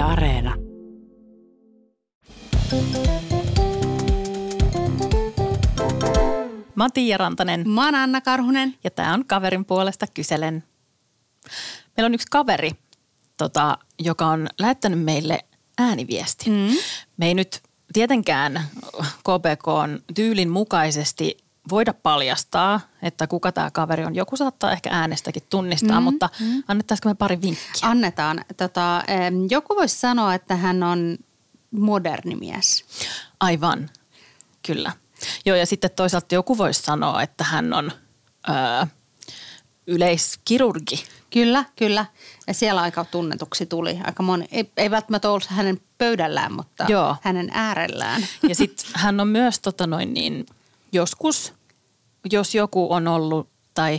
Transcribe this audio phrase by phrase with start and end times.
[0.00, 0.54] Yle Areena.
[6.74, 8.74] Mä oon Tiia Rantanen Mä oon Anna Karhunen.
[8.84, 10.64] ja tää on kaverin puolesta kyselen.
[11.96, 12.70] Meillä on yksi kaveri,
[13.36, 15.38] tota, joka on lähettänyt meille
[15.78, 16.52] ääniviestin.
[16.52, 16.76] Mm.
[17.16, 17.62] Me ei nyt
[17.92, 18.64] tietenkään
[19.18, 21.36] KPKn tyylin mukaisesti
[21.70, 24.14] voida paljastaa, että kuka tämä kaveri on.
[24.14, 26.62] Joku saattaa ehkä äänestäkin tunnistaa, mm, mutta mm.
[26.68, 27.70] annettaisiko me pari vinkkiä?
[27.82, 28.44] Annetaan.
[28.56, 29.02] Tota,
[29.50, 31.18] joku voisi sanoa, että hän on
[31.70, 32.84] moderni mies.
[33.40, 33.90] Aivan,
[34.66, 34.92] kyllä.
[35.46, 37.92] Joo, ja sitten toisaalta joku voisi sanoa, että hän on
[38.48, 38.86] öö,
[39.86, 41.04] yleiskirurgi.
[41.30, 42.06] Kyllä, kyllä.
[42.46, 44.00] Ja siellä aika tunnetuksi tuli.
[44.04, 47.16] Aika moni, ei, ei välttämättä ollut hänen pöydällään, mutta Joo.
[47.22, 48.26] hänen äärellään.
[48.48, 50.46] Ja sitten hän on myös tota noin niin,
[50.92, 51.54] joskus,
[52.32, 53.98] jos joku on ollut tai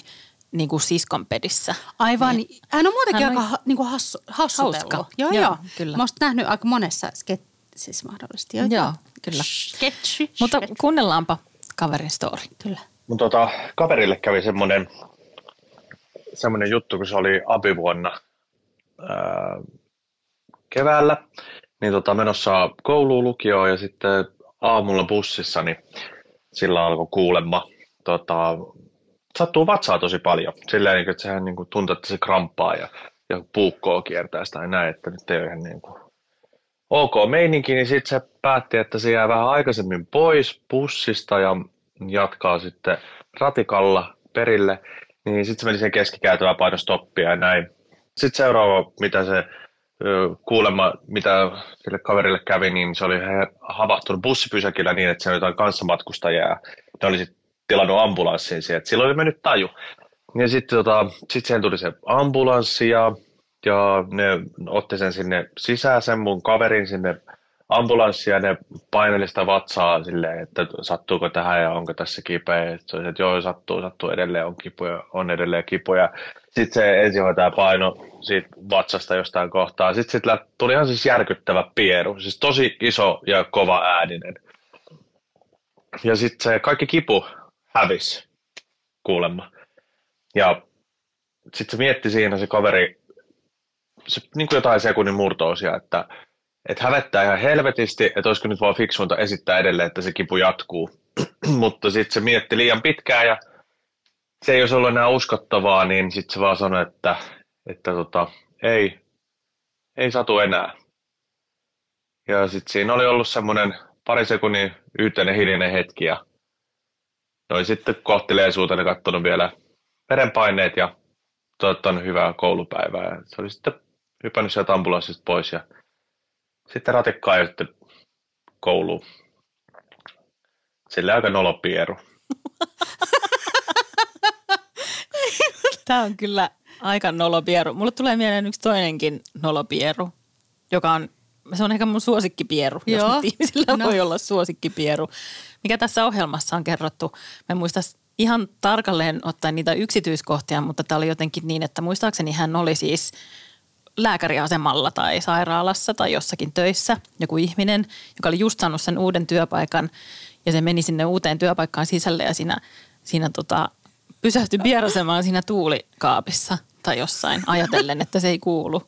[0.51, 1.75] niin kuin siskonpedissä.
[1.99, 2.35] Aivan.
[2.37, 4.93] Niin, hän on muutenkin hän on- aika ha, niin kuin hassu, hassutellut.
[4.93, 5.05] Hauska.
[5.17, 5.57] Joo, Joo, joo.
[5.77, 5.97] kyllä.
[5.97, 8.57] Mä oon nähnyt aika monessa sketsissä mahdollisesti.
[8.57, 9.43] Joo, Joo, kyllä.
[9.43, 10.31] Sketchi.
[10.39, 10.75] Mutta sketchi.
[10.81, 11.37] kuunnellaanpa
[11.75, 12.41] kaverin story.
[12.63, 12.79] Kyllä.
[13.07, 14.87] Mun tota, kaverille kävi semmoinen,
[16.33, 18.09] semmoinen juttu, kun se oli abivuonna
[19.09, 19.57] ää,
[20.69, 21.17] keväällä,
[21.81, 24.25] niin tota, menossa kouluun lukioon ja sitten
[24.61, 25.75] aamulla bussissa, niin
[26.53, 27.67] sillä alkoi kuulemma,
[28.03, 28.57] tota,
[29.37, 30.53] sattuu vatsaa tosi paljon.
[30.69, 32.87] Silleen, niin että sehän niin kuin, tuntuu, että se kramppaa ja,
[33.29, 36.01] ja puukkoa kiertää sitä näin, että nyt ei ole ihan niin kuin,
[36.89, 41.55] ok meininki, niin sitten se päätti, että se jää vähän aikaisemmin pois bussista ja
[42.07, 42.97] jatkaa sitten
[43.39, 44.79] ratikalla perille,
[45.25, 47.69] niin sitten se meni sen keskikäytävä paino stoppia ja näin.
[48.17, 49.43] Sitten seuraava, mitä se
[50.45, 53.15] kuulemma, mitä sille kaverille kävi, niin se oli
[53.61, 56.47] havahtunut bussipysäkillä niin, että se oli jotain kanssamatkustajia.
[56.47, 56.59] ja
[57.01, 59.69] Ne oli sitten tilannut ambulanssin siihen, että sillä oli mennyt taju.
[60.35, 63.11] Ja sitten tota, sit siihen tuli se ambulanssi ja,
[63.65, 64.25] ja ne
[64.67, 67.21] otti sen sinne sisään, sen mun kaverin sinne
[67.71, 68.57] ambulanssia ja ne
[68.91, 72.77] paineli sitä vatsaa silleen, että sattuuko tähän ja onko tässä kipeä.
[72.93, 76.09] Oli, että joo, sattuu, sattuu edelleen, on kipuja, on edelleen kipuja.
[76.49, 79.93] Sitten se ensihoitaja paino siitä vatsasta jostain kohtaa.
[79.93, 84.35] Sitten sit lä- tuli ihan siis järkyttävä pieru, siis tosi iso ja kova ääninen.
[86.03, 87.25] Ja sitten se kaikki kipu
[87.75, 88.27] hävisi
[89.03, 89.51] kuulemma.
[90.35, 90.61] Ja
[91.53, 93.01] sitten se mietti siinä se kaveri,
[94.07, 96.05] se, niin kuin jotain sekunnin murtoosia, että
[96.69, 100.89] että hävettää ihan helvetisti, että olisiko nyt vaan fiksuinta esittää edelleen, että se kipu jatkuu.
[101.59, 103.37] Mutta sitten se mietti liian pitkään ja
[104.45, 107.15] se ei olisi ollut enää uskottavaa, niin sitten se vaan sanoi, että,
[107.65, 108.27] että tota,
[108.63, 108.99] ei,
[109.97, 110.73] ei satu enää.
[112.27, 116.25] Ja sitten siinä oli ollut semmoinen pari sekunnin yhteinen hiljainen hetki ja
[117.49, 119.51] noin sitten kohteleisuutena katsonut vielä
[120.09, 120.95] verenpaineet ja
[121.57, 123.03] toivottanut hyvää koulupäivää.
[123.03, 123.73] Ja se oli sitten
[124.23, 125.63] hypännyt sieltä ambulanssista pois ja
[126.73, 127.67] sitten ratikkaa ja sitten
[128.59, 129.01] kouluun.
[130.89, 131.95] Sillä aika nolopieru.
[135.85, 136.49] Tämä on kyllä
[136.81, 137.73] aika nolopieru.
[137.73, 140.09] Mulle tulee mieleen yksi toinenkin nolopieru,
[140.71, 141.09] joka on,
[141.53, 143.15] se on ehkä mun suosikkipieru, jos Joo.
[143.15, 143.85] nyt ihmisillä No.
[143.85, 145.09] voi olla suosikkipieru.
[145.63, 147.79] Mikä tässä ohjelmassa on kerrottu, mä en muista
[148.17, 153.11] ihan tarkalleen ottaen niitä yksityiskohtia, mutta tämä oli jotenkin niin, että muistaakseni hän oli siis
[153.97, 157.85] lääkäriasemalla tai sairaalassa tai jossakin töissä joku ihminen,
[158.17, 159.89] joka oli just saanut sen uuden työpaikan
[160.45, 162.57] ja se meni sinne uuteen työpaikkaan sisälle ja siinä,
[163.03, 163.69] siinä tota,
[164.21, 168.83] pysähtyi vierasemaan siinä tuulikaapissa tai jossain ajatellen, että se ei kuulu.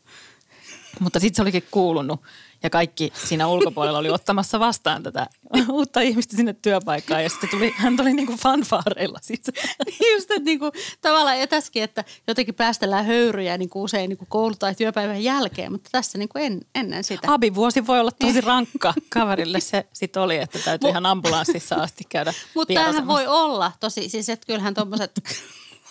[0.99, 2.21] Mutta sitten se olikin kuulunut
[2.63, 5.27] ja kaikki siinä ulkopuolella oli ottamassa vastaan tätä
[5.69, 9.69] uutta ihmistä sinne työpaikkaan ja sitten tuli, hän tuli niin kuin fanfaareilla sisään.
[9.85, 10.71] Niin Just, että niinku,
[11.01, 15.89] tavallaan ja tässäkin, että jotenkin päästellään höyryjä niinku usein niinku koulu- tai työpäivän jälkeen, mutta
[15.91, 17.33] tässä niinku en, ennen sitä.
[17.33, 22.33] Abivuosi voi olla tosi rankka kaverille se sitten oli, että täytyy ihan ambulanssissa asti käydä
[22.55, 25.11] Mutta tämähän voi olla tosi, siis että kyllähän tuommoiset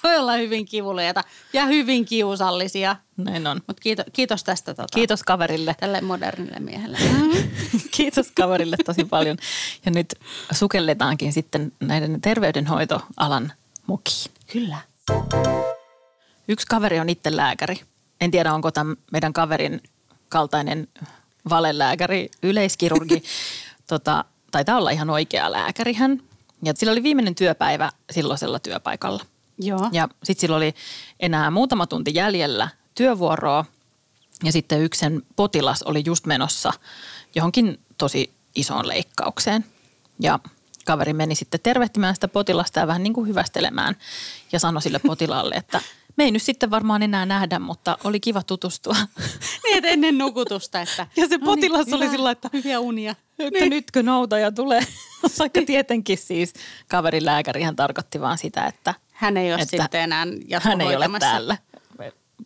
[0.02, 2.96] voi olla hyvin kivuliaita ja hyvin kiusallisia.
[3.16, 3.62] Näin on.
[3.66, 5.76] Mutta kiitos, kiitos tästä tota, Kiitos kaverille.
[5.80, 6.98] tälle modernille miehelle.
[7.96, 9.36] Kiitos kaverille tosi paljon.
[9.84, 10.14] Ja nyt
[10.52, 13.52] sukelletaankin sitten näiden terveydenhoitoalan
[13.86, 14.30] mukiin.
[14.52, 14.78] Kyllä.
[16.48, 17.80] Yksi kaveri on itse lääkäri.
[18.20, 19.82] En tiedä, onko tämän meidän kaverin
[20.28, 20.88] kaltainen
[21.50, 23.22] valelääkäri, yleiskirurgi.
[23.86, 26.22] tota, taitaa olla ihan oikea lääkäri hän.
[26.62, 29.24] Ja sillä oli viimeinen työpäivä silloisella työpaikalla.
[29.58, 29.88] Joo.
[29.92, 30.74] Ja sitten sillä oli
[31.20, 33.64] enää muutama tunti jäljellä työvuoroa
[34.44, 36.72] ja sitten yksi sen potilas oli just menossa
[37.34, 39.64] johonkin tosi isoon leikkaukseen.
[40.20, 40.38] Ja
[40.84, 43.96] kaveri meni sitten tervehtimään sitä potilasta ja vähän niin kuin hyvästelemään
[44.52, 45.80] ja sanoi sille potilaalle, että
[46.16, 48.96] me ei nyt sitten varmaan enää nähdä, mutta oli kiva tutustua.
[49.64, 50.80] Niin, että ennen nukutusta.
[50.80, 53.14] Että, Ja se no potilas niin, oli sillä, että- Hyviä unia.
[53.38, 54.80] Että nytkö noutaja tulee?
[55.38, 56.52] Vaikka tietenkin siis
[56.88, 60.26] kaverin lääkäri hän tarkoitti vaan sitä, että Hän ei ole Että sitten enää
[60.60, 61.56] hän ei ole täällä.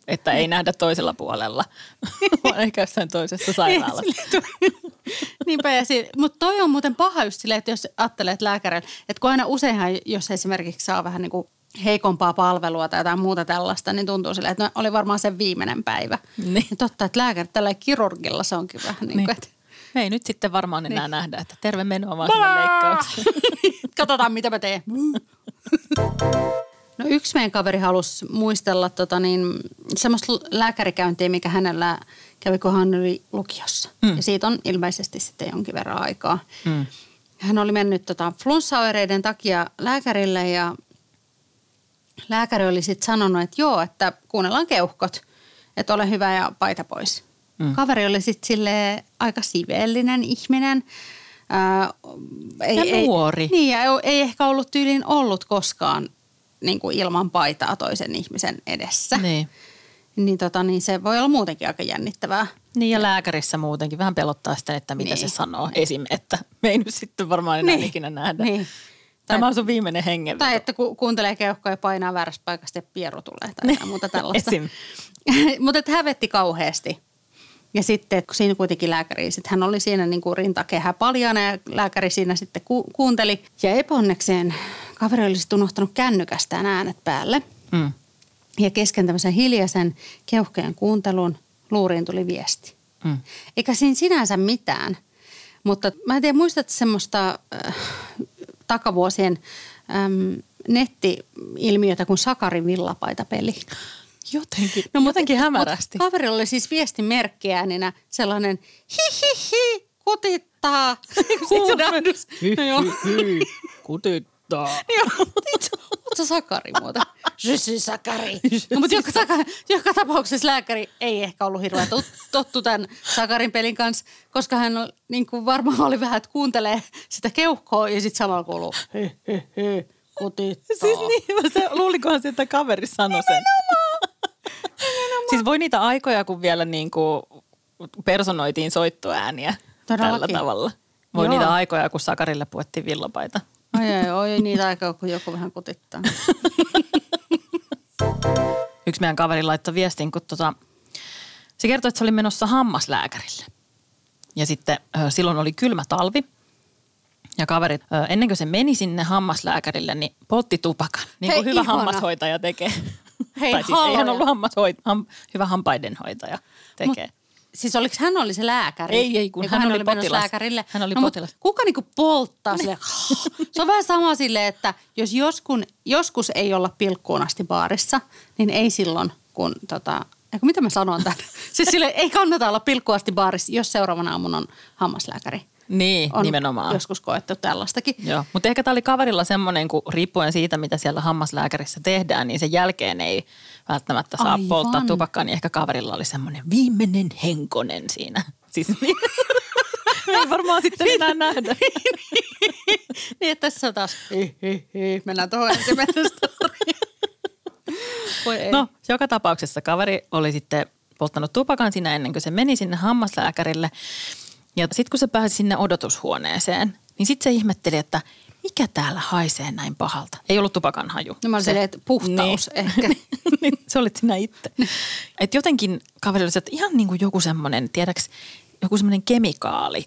[0.07, 1.65] Että ei nähdä toisella puolella,
[2.43, 4.41] vaan ehkä jossain toisessa sairaalassa.
[5.45, 8.87] Niinpä, ja si- mutta toi on muuten paha just silleen, että jos ajattelee, että lääkärillä,
[9.09, 11.47] että kun aina useinhan, jos esimerkiksi saa vähän niin kuin
[11.83, 15.83] heikompaa palvelua tai jotain muuta tällaista, niin tuntuu silleen, että no, oli varmaan sen viimeinen
[15.83, 16.17] päivä.
[16.37, 16.67] Niin.
[16.71, 19.31] Ja totta, että lääkäri tällä kirurgilla se onkin vähän niin kuin, Niin.
[19.31, 19.47] että
[19.95, 23.25] ei nyt sitten varmaan enää nähdä, että terve menoa vaan sinne leikkaukseen.
[23.97, 24.83] katsotaan mitä mä teen.
[26.97, 29.53] No yksi meidän kaveri halusi muistella tota niin,
[29.95, 31.99] semmoista lääkärikäyntiä, mikä hänellä
[32.39, 33.89] kävi, kun hän oli lukiossa.
[34.01, 34.15] Mm.
[34.15, 36.39] Ja siitä on ilmeisesti sitten jonkin verran aikaa.
[36.65, 36.85] Mm.
[37.39, 40.75] Hän oli mennyt tota flunssaoireiden takia lääkärille ja
[42.29, 45.21] lääkäri oli sitten sanonut, että joo, että kuunnellaan keuhkot,
[45.77, 47.23] että ole hyvä ja paita pois.
[47.57, 47.75] Mm.
[47.75, 50.83] Kaveri oli sitten sille aika siveellinen ihminen.
[51.49, 51.93] Ää,
[52.75, 53.47] Ja nuori.
[53.51, 56.09] niin, ja ei- ei ehkä ollut tyyliin ollut koskaan
[56.63, 59.17] niin kuin ilman paitaa toisen ihmisen edessä.
[59.17, 59.49] Niin.
[60.15, 62.47] Niin, tota, niin se voi olla muutenkin aika jännittävää.
[62.75, 65.17] Niin ja lääkärissä muutenkin vähän pelottaa sitä, että mitä Niin.
[65.17, 65.69] se sanoo.
[65.75, 66.03] Esim.
[66.09, 67.87] että me ei nyt sitten varmaan enää Niin.
[67.87, 68.43] ikinä nähdä.
[68.43, 68.67] Niin.
[69.25, 70.45] Tämä on sun viimeinen hengenveto.
[70.45, 74.09] Tai että ku, kuuntelee keuhkoa ja painaa väärästä paikasta ja pieru tulee tai jotain muuta
[74.09, 74.51] tällaista.
[74.55, 74.69] Esim.
[75.65, 76.99] Mutta että hävetti kauheasti.
[77.73, 81.57] Ja sitten, kun siinä kuitenkin lääkäri, sitten hän oli siinä niin kuin rintakehä paljana ja
[81.65, 83.43] lääkäri siinä sitten ku, kuunteli.
[83.63, 84.53] Ja epäonnekseen
[84.95, 87.41] kaveri oli sitten unohtanut kännykästään äänet päälle.
[87.71, 87.91] Mm.
[88.59, 91.37] Ja kesken tämmöisen hiljaisen keuhkojen kuuntelun
[91.71, 92.75] luuriin tuli viesti.
[93.03, 93.17] Mm.
[93.57, 94.97] Eikä siinä sinänsä mitään,
[95.63, 97.75] mutta mä en tiedä, muistatko semmoista äh,
[98.67, 99.39] takavuosien
[99.95, 103.55] äm, netti-ilmiötä kuin Sakarin villapaita-peli?
[104.33, 105.97] Jotenkin, no, jotenkin hämärästi.
[105.97, 108.59] Kaverilla oli siis viestin merkkiääninä sellainen
[108.91, 110.97] hi hi hi, kutittaa.
[111.49, 112.27] Huudahdus.
[112.57, 112.83] No joo.
[113.83, 114.37] Kutittaa.
[114.97, 115.25] Joo,
[115.91, 117.01] mutta Sakari muuta.
[117.43, 118.39] Je suis Sakari.
[118.71, 119.33] No, mutta joka, taka,
[119.69, 124.77] joka tapauksessa lääkäri ei ehkä ollut hirveän tot, tottu tämän Sakarin pelin kanssa, koska hän
[124.77, 129.11] on, niin kuin varmaan oli vähän, että kuuntelee sitä keuhkoa ja sitten samalla kuuluu he
[129.27, 129.85] he he,
[130.17, 130.77] kutittaa.
[130.77, 133.43] Siis niin, se, luulikohan se, että kaveri sanoi sen.
[135.29, 137.21] siis voi niitä aikoja, kun vielä niin kuin
[138.05, 139.53] personoitiin soittoääniä
[139.85, 140.35] tällä Todellakin.
[140.35, 140.71] tavalla.
[141.13, 141.31] Voi Joo.
[141.33, 143.39] niitä aikoja, kun Sakarille puettiin villapaita.
[143.73, 146.01] Ai ai, oi niitä aikaa, kun joku vähän kutittaa.
[148.87, 150.53] Yksi meidän kaveri laittoi viestin, kun tota,
[151.57, 153.45] se kertoi, että se oli menossa hammaslääkärille.
[154.35, 154.77] Ja sitten
[155.09, 156.23] silloin oli kylmä talvi.
[157.37, 161.03] Ja kaverit, ennen kuin se meni sinne hammaslääkärille, niin poltti tupakan.
[161.19, 161.77] Niin kuin Hei, hyvä ihana.
[161.77, 162.71] hammashoitaja tekee.
[163.41, 166.37] Hei, tai siis ei hän ollut hammashoit, ham, hyvä hampaidenhoitaja
[166.75, 167.05] tekee.
[167.05, 167.15] Mut,
[167.55, 168.95] siis oliko hän oli se lääkäri?
[168.95, 170.19] Ei, ei, kun Ja hän oli menossa potilas.
[170.19, 170.65] lääkärille.
[170.67, 171.35] Hän oli no, potilas.
[171.39, 172.77] Kuka niinku polttaa sille?
[173.51, 178.01] Se on vähän sama sille, että jos joskun, joskus ei olla pilkkuun asti baarissa,
[178.37, 181.17] niin ei silloin, kun tota, Eiku, mitä mä sanon tämän?
[181.53, 185.41] Siis sille ei kannata olla pilkkuun asti baarissa, jos seuraavana aamuna on hammaslääkäri.
[185.69, 186.73] Niin, On nimenomaan.
[186.73, 187.95] joskus koettu tällaistakin.
[188.03, 192.39] Joo, mutta ehkä tämä oli kaverilla semmoinen, kun riippuen siitä, mitä siellä hammaslääkärissä tehdään, niin
[192.39, 193.25] sen jälkeen ei
[193.69, 194.47] välttämättä saa Aivan.
[194.47, 198.23] polttaa tupakkaa, niin ehkä kaverilla oli semmoinen viimeinen henkonen siinä.
[198.53, 198.67] Siis
[200.07, 201.55] me ei varmaan sitten enää nähdä.
[203.19, 205.01] niin, että tässä on taas, hi, hi, hi.
[205.05, 205.55] mennään tuohon.
[208.51, 210.65] No, joka tapauksessa kaveri oli sitten
[210.97, 213.71] polttanut tupakan siinä ennen kuin se meni sinne hammaslääkärille.
[214.57, 218.01] Ja sitten kun se pääsi sinne odotushuoneeseen, niin sitten se ihmetteli, että
[218.43, 220.17] mikä täällä haisee näin pahalta.
[220.29, 221.17] Ei ollut tupakan haju.
[221.23, 222.89] No mä olin että puhtaus ehkä.
[223.41, 224.51] niin, se olit sinä itse.
[225.19, 228.09] Et jotenkin kaveri oli se, että ihan niin kuin joku semmoinen, tiedäks,
[228.61, 229.85] joku semmoinen kemikaali,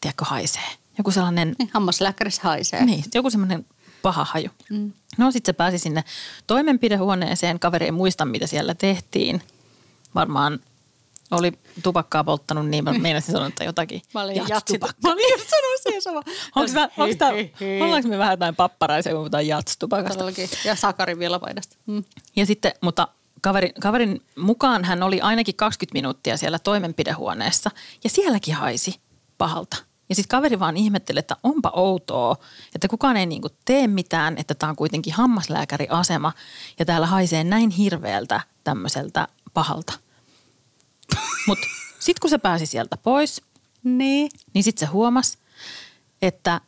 [0.00, 0.62] tiedätkö, haisee.
[0.98, 2.84] Joku sellainen, Niin, hammaslääkärissä haisee.
[2.84, 3.66] niin, joku semmoinen
[4.02, 4.48] paha haju.
[4.70, 4.92] Mm.
[5.18, 6.04] No sitten se pääsi sinne
[6.46, 7.58] toimenpidehuoneeseen.
[7.60, 9.42] Kaveri ei muista, mitä siellä tehtiin.
[10.14, 10.60] Varmaan
[11.32, 14.96] oli tupakkaa polttanut, niin mä meinasin sanoa, että jotakin Mä olin jatsitupakka.
[15.02, 16.22] Mä olin just sanonut siihen sama.
[16.56, 17.32] Onko mä, onks tää,
[17.84, 20.14] ollaanko me vähän jotain papparaisia, kun puhutaan jatstupakasta?
[20.14, 20.48] Todellakin.
[20.64, 21.76] Ja Sakarin villapaidasta.
[21.86, 22.04] Mm.
[22.36, 23.08] Ja sitten, mutta
[23.40, 27.70] kaverin, kaverin mukaan hän oli ainakin 20 minuuttia siellä toimenpidehuoneessa
[28.04, 29.00] ja sielläkin haisi
[29.38, 29.76] pahalta.
[30.08, 32.36] Ja sitten kaveri vaan ihmetteli, että onpa outoa,
[32.74, 36.32] että kukaan ei niinku tee mitään, että tämä on kuitenkin hammaslääkäriasema
[36.78, 39.92] ja täällä haisee näin hirveältä tämmöiseltä pahalta.
[41.46, 41.66] Mutta
[41.98, 43.42] sitten kun se pääsi sieltä pois,
[43.84, 44.30] Niin.
[44.54, 45.38] niin sitten se huomasi,
[46.22, 46.60] että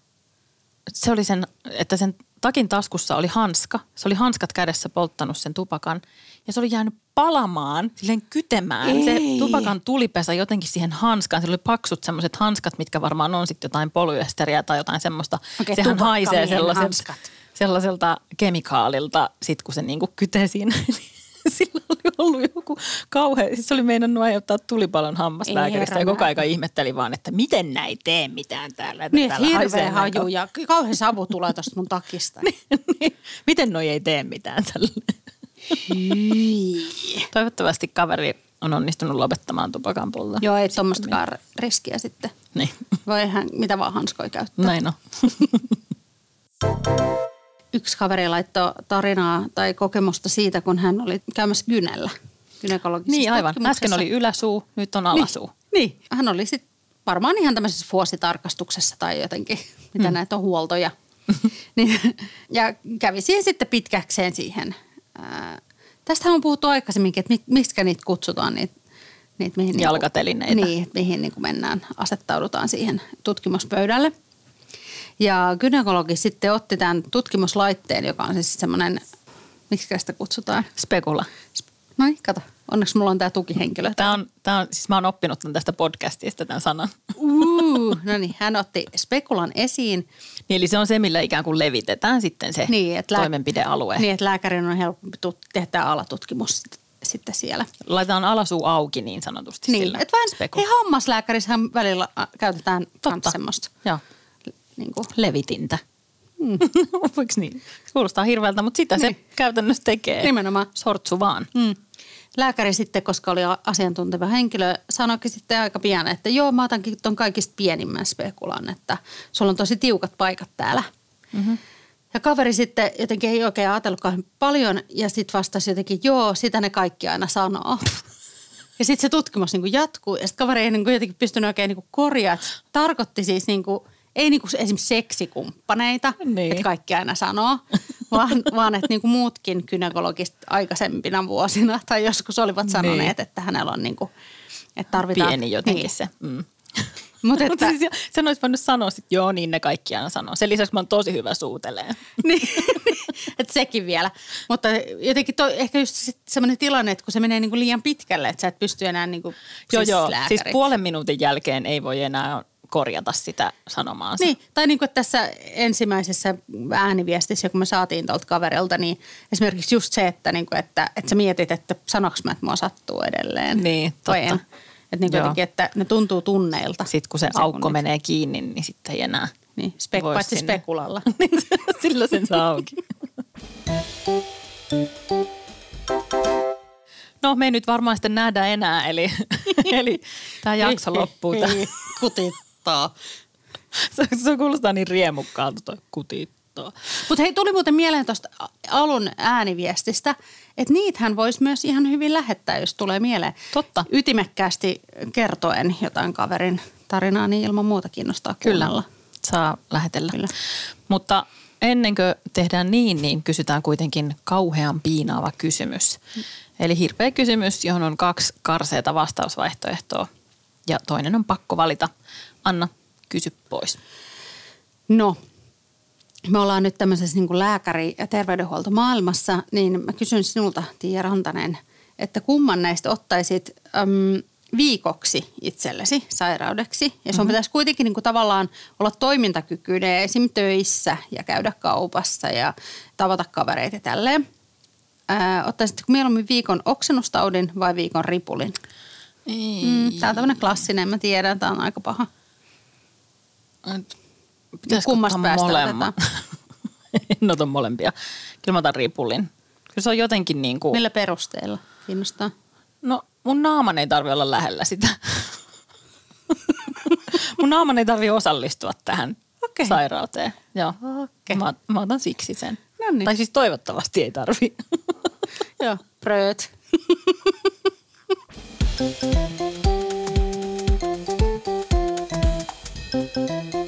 [0.92, 3.80] se oli sen, että sen takin taskussa oli hanska.
[3.94, 6.02] Se oli hanskat kädessä polttanut sen tupakan
[6.46, 8.88] ja se oli jäänyt palamaan, silleen kytemään.
[8.88, 9.04] Ei.
[9.04, 11.42] Se tupakan tulipesä jotenkin siihen hanskaan.
[11.42, 15.38] Se oli paksut semmoiset hanskat, mitkä varmaan on sitten jotain polyesteriä tai jotain semmoista.
[15.60, 17.14] Okei, Sehän haisee sellaiselta,
[17.54, 20.76] sellaiselta kemikaalilta, sit kun se niinku kytee siinä.
[21.48, 21.80] Sillä
[22.18, 22.78] ollut joku
[23.08, 27.74] kauhean, siis se oli meinannut aiheuttaa tulipalon hammaslääkäristä ja koko aika ihmetteli vaan, että miten
[27.74, 29.04] näin tee mitään täällä.
[29.04, 32.40] että Niin, täällä hirveä näin haju ja kauhean savu tulee tuosta mun takista.
[33.00, 33.16] niin,
[33.46, 34.88] miten noi ei tee mitään tälle?
[35.94, 36.86] Hyi.
[37.32, 40.38] Toivottavasti kaveri on onnistunut lopettamaan tupakan polton.
[40.42, 41.28] Joo, ei tuommoistakaan
[41.58, 42.30] riskiä sitten.
[42.54, 42.70] Niin,
[43.06, 44.66] Voi hän mitä vaan hanskoja käyttää.
[44.66, 44.92] näin on.
[47.74, 52.10] Yksi kaveri laittoi tarinaa tai kokemusta siitä, kun hän oli käymässä Gynellä.
[52.60, 53.66] Gynekologisessa Niin aivan.
[53.66, 55.50] Äsken oli yläsuu, nyt on alasuu.
[55.72, 56.02] Niin, niin.
[56.10, 56.70] hän oli sitten
[57.06, 59.58] varmaan ihan tämmöisessä vuositarkastuksessa tai jotenkin,
[59.94, 60.14] mitä mm.
[60.14, 60.90] näitä on huoltoja.
[61.76, 62.00] niin,
[62.50, 64.74] ja kävi siihen sitten pitkäkseen siihen.
[65.18, 65.58] Ää,
[66.04, 68.74] tästähän on puhuttu aikaisemminkin, että mi, miksi niitä kutsutaan, niitä,
[69.38, 70.54] niitä mihin Jalkatelineitä.
[70.54, 74.12] Niin, mihin niin kuin mennään, asettaudutaan siihen tutkimuspöydälle.
[75.18, 79.00] Ja gynekologi sitten otti tämän tutkimuslaitteen, joka on siis semmoinen,
[79.70, 80.64] miksi sitä kutsutaan?
[80.76, 81.24] Spekula.
[81.96, 82.40] No niin, kato.
[82.70, 83.92] Onneksi mulla on tämä tukihenkilö.
[83.96, 86.88] Tämä on, tämä on, siis mä oon oppinut tämän tästä podcastista tämän sanan.
[87.16, 90.08] Uh, no niin, hän otti spekulan esiin.
[90.48, 93.98] Niin, eli se on se, millä ikään kuin levitetään sitten se Niin, että lää- toimenpidealue.
[93.98, 97.66] Niin, että lääkärin on helpompi tut- tehdä alatutkimus sit- sitten siellä.
[97.86, 99.98] Laitetaan alasuu auki niin sanotusti Niin, sillä.
[99.98, 103.30] että vähän, hei hammaslääkärissähän välillä käytetään Totta.
[103.30, 103.70] semmoista.
[103.84, 103.98] Joo.
[104.76, 105.78] Niin kuin, Levitintä.
[106.38, 106.58] Mm.
[107.16, 107.62] Voiko niin?
[107.92, 109.14] Kuulostaa hirveältä, mutta sitä niin.
[109.14, 110.22] Se käytännössä tekee.
[110.22, 110.66] Nimenomaan.
[110.74, 111.46] Sortsu vaan.
[111.54, 111.74] mm.
[112.36, 117.16] Lääkäri sitten, koska oli asiantunteva henkilö, sanoikin sitten aika pian, että joo, mä otankin ton
[117.16, 118.98] kaikista pienimmän spekulan, että
[119.32, 120.82] sulla on tosi tiukat paikat täällä.
[121.32, 121.58] Mm-hmm.
[122.14, 126.70] Ja kaveri sitten jotenkin ei oikein ajatellutkaan paljon ja sitten vastasi jotenkin, joo, sitä ne
[126.70, 127.78] kaikki aina sanoo.
[128.78, 131.76] Ja sitten se tutkimus niin jatkuu ja sitten kaveri ei niin jotenkin pystynyt oikein niin
[131.76, 132.34] kuin korjaa.
[132.34, 133.80] että Tarkoitti siis niin kuin,
[134.16, 136.52] ei niin kuin esimerkiksi seksikumppaneita, Niin.
[136.52, 137.58] että kaikki aina sanoo,
[138.10, 143.26] vaan, vaan että niin kuin muutkin gynekologist aikaisempina vuosina tai joskus olivat sanoneet, Niin.
[143.26, 144.10] että hänellä on niin kuin,
[144.76, 145.28] että tarvitaan.
[145.28, 145.90] Pieni jotenkin niin.
[145.90, 146.08] se.
[146.20, 146.44] Mm.
[147.22, 150.36] Mutta että, siis sen olisi voinut sanoa, että joo, niin ne kaikki aina sanoo.
[150.36, 151.94] Sen lisäksi mä oon tosi hyvä suuteleen.
[152.24, 152.48] niin,
[153.38, 154.10] että sekin vielä.
[154.48, 154.68] Mutta
[154.98, 155.94] jotenkin toi, ehkä just
[156.28, 159.06] semmoinen tilanne, että kun se menee niin kuin liian pitkälle, että sä et pysty enää
[159.06, 159.34] niin kuin,
[159.72, 160.10] joo, siis joo.
[160.10, 160.28] lääkäri.
[160.38, 162.44] Siis puolen minuutin jälkeen ei voi enää
[162.74, 164.24] korjata sitä sanomaansa.
[164.24, 166.34] Niin, tai niin kuin tässä ensimmäisessä
[166.72, 169.00] ääniviestissä, kun me saatiin tuolta kaverilta, niin
[169.32, 172.56] esimerkiksi just se, että, niin kuin, että, että sä mietit, että sanoks mä, että mua
[172.56, 173.62] sattuu edelleen.
[173.62, 174.16] Niin, totta.
[174.16, 174.34] en.
[174.92, 176.84] Että niin jotenkin, että ne tuntuu tunneilta.
[176.84, 177.72] Sitten kun se ne aukko sekunnit.
[177.72, 180.52] menee kiinni, niin sitten ei enää Niin, spek- paitsi sinne.
[180.54, 181.02] spekulalla.
[181.82, 182.76] Sillä sen saa auki.
[187.22, 189.12] No me ei nyt varmaan sitten nähdä enää, eli,
[189.78, 190.00] eli
[190.44, 191.34] tämä jakso loppuu.
[191.36, 191.56] tähän.
[192.64, 192.94] Kutittaa.
[193.90, 196.72] Se, se kuulostaa niin riemukkaalta toi kutittaa.
[197.08, 198.28] Mutta hei, tuli muuten mieleen tuosta
[198.70, 200.14] alun ääniviestistä,
[200.58, 203.34] että niitähän voisi myös ihan hyvin lähettää, jos tulee mieleen.
[203.54, 203.84] Totta.
[203.92, 204.80] Ytimekkäästi
[205.12, 208.82] kertoen jotain kaverin tarinaa, niin ilman muuta kiinnostaa Kyllä, kuunnella.
[209.24, 210.10] saa lähetellä.
[210.12, 210.28] Kyllä.
[210.88, 211.26] Mutta
[211.62, 215.98] ennen kuin tehdään niin, niin kysytään kuitenkin kauhean piinaava kysymys.
[216.60, 220.06] Eli hirveä kysymys, johon on kaksi karseeta vastausvaihtoehtoa
[220.68, 221.88] ja toinen on pakko valita.
[222.44, 222.68] Anna,
[223.08, 223.78] kysy pois.
[224.88, 225.16] No,
[226.28, 231.58] me ollaan nyt tämmöisessä niin kuin lääkäri- ja terveydenhuoltomaailmassa, niin mä kysyn sinulta, Tiia Rantanen,
[231.98, 234.22] että kumman näistä ottaisit äm,
[234.56, 236.84] viikoksi itsellesi sairaudeksi?
[236.84, 237.26] Ja sun mm-hmm.
[237.26, 240.30] pitäisi kuitenkin niin kuin tavallaan olla toimintakykyinen esim.
[240.34, 242.54] töissä ja käydä kaupassa ja
[242.96, 244.28] tavata kavereita ja tälleen.
[245.08, 248.54] Ää, ottaisitko mieluummin viikon oksennustaudin vai viikon ripulin?
[249.26, 252.06] Mm, tämä on tämmöinen klassinen, mä tiedän, tämä on aika paha.
[254.62, 255.94] Pitäisikö Kummasta päästä molemmat?
[257.22, 257.92] en ota molempia.
[258.42, 259.30] Kyllä mä otan ripulin.
[259.64, 261.58] Kyllä se on jotenkin niin kuin, Millä perusteella?
[261.86, 262.30] Kiinnostaa.
[262.82, 264.88] no mun naaman ei tarvi olla lähellä sitä.
[267.40, 269.66] mun naaman ei tarvi osallistua tähän Okei.
[269.66, 270.32] sairauteen.
[270.54, 270.74] Joo.
[271.02, 271.36] Okei.
[271.36, 272.58] Mä, mä otan siksi sen.
[272.80, 273.04] No niin.
[273.04, 274.54] Tai siis toivottavasti ei tarvi.
[275.60, 275.76] Joo,
[282.94, 283.63] Música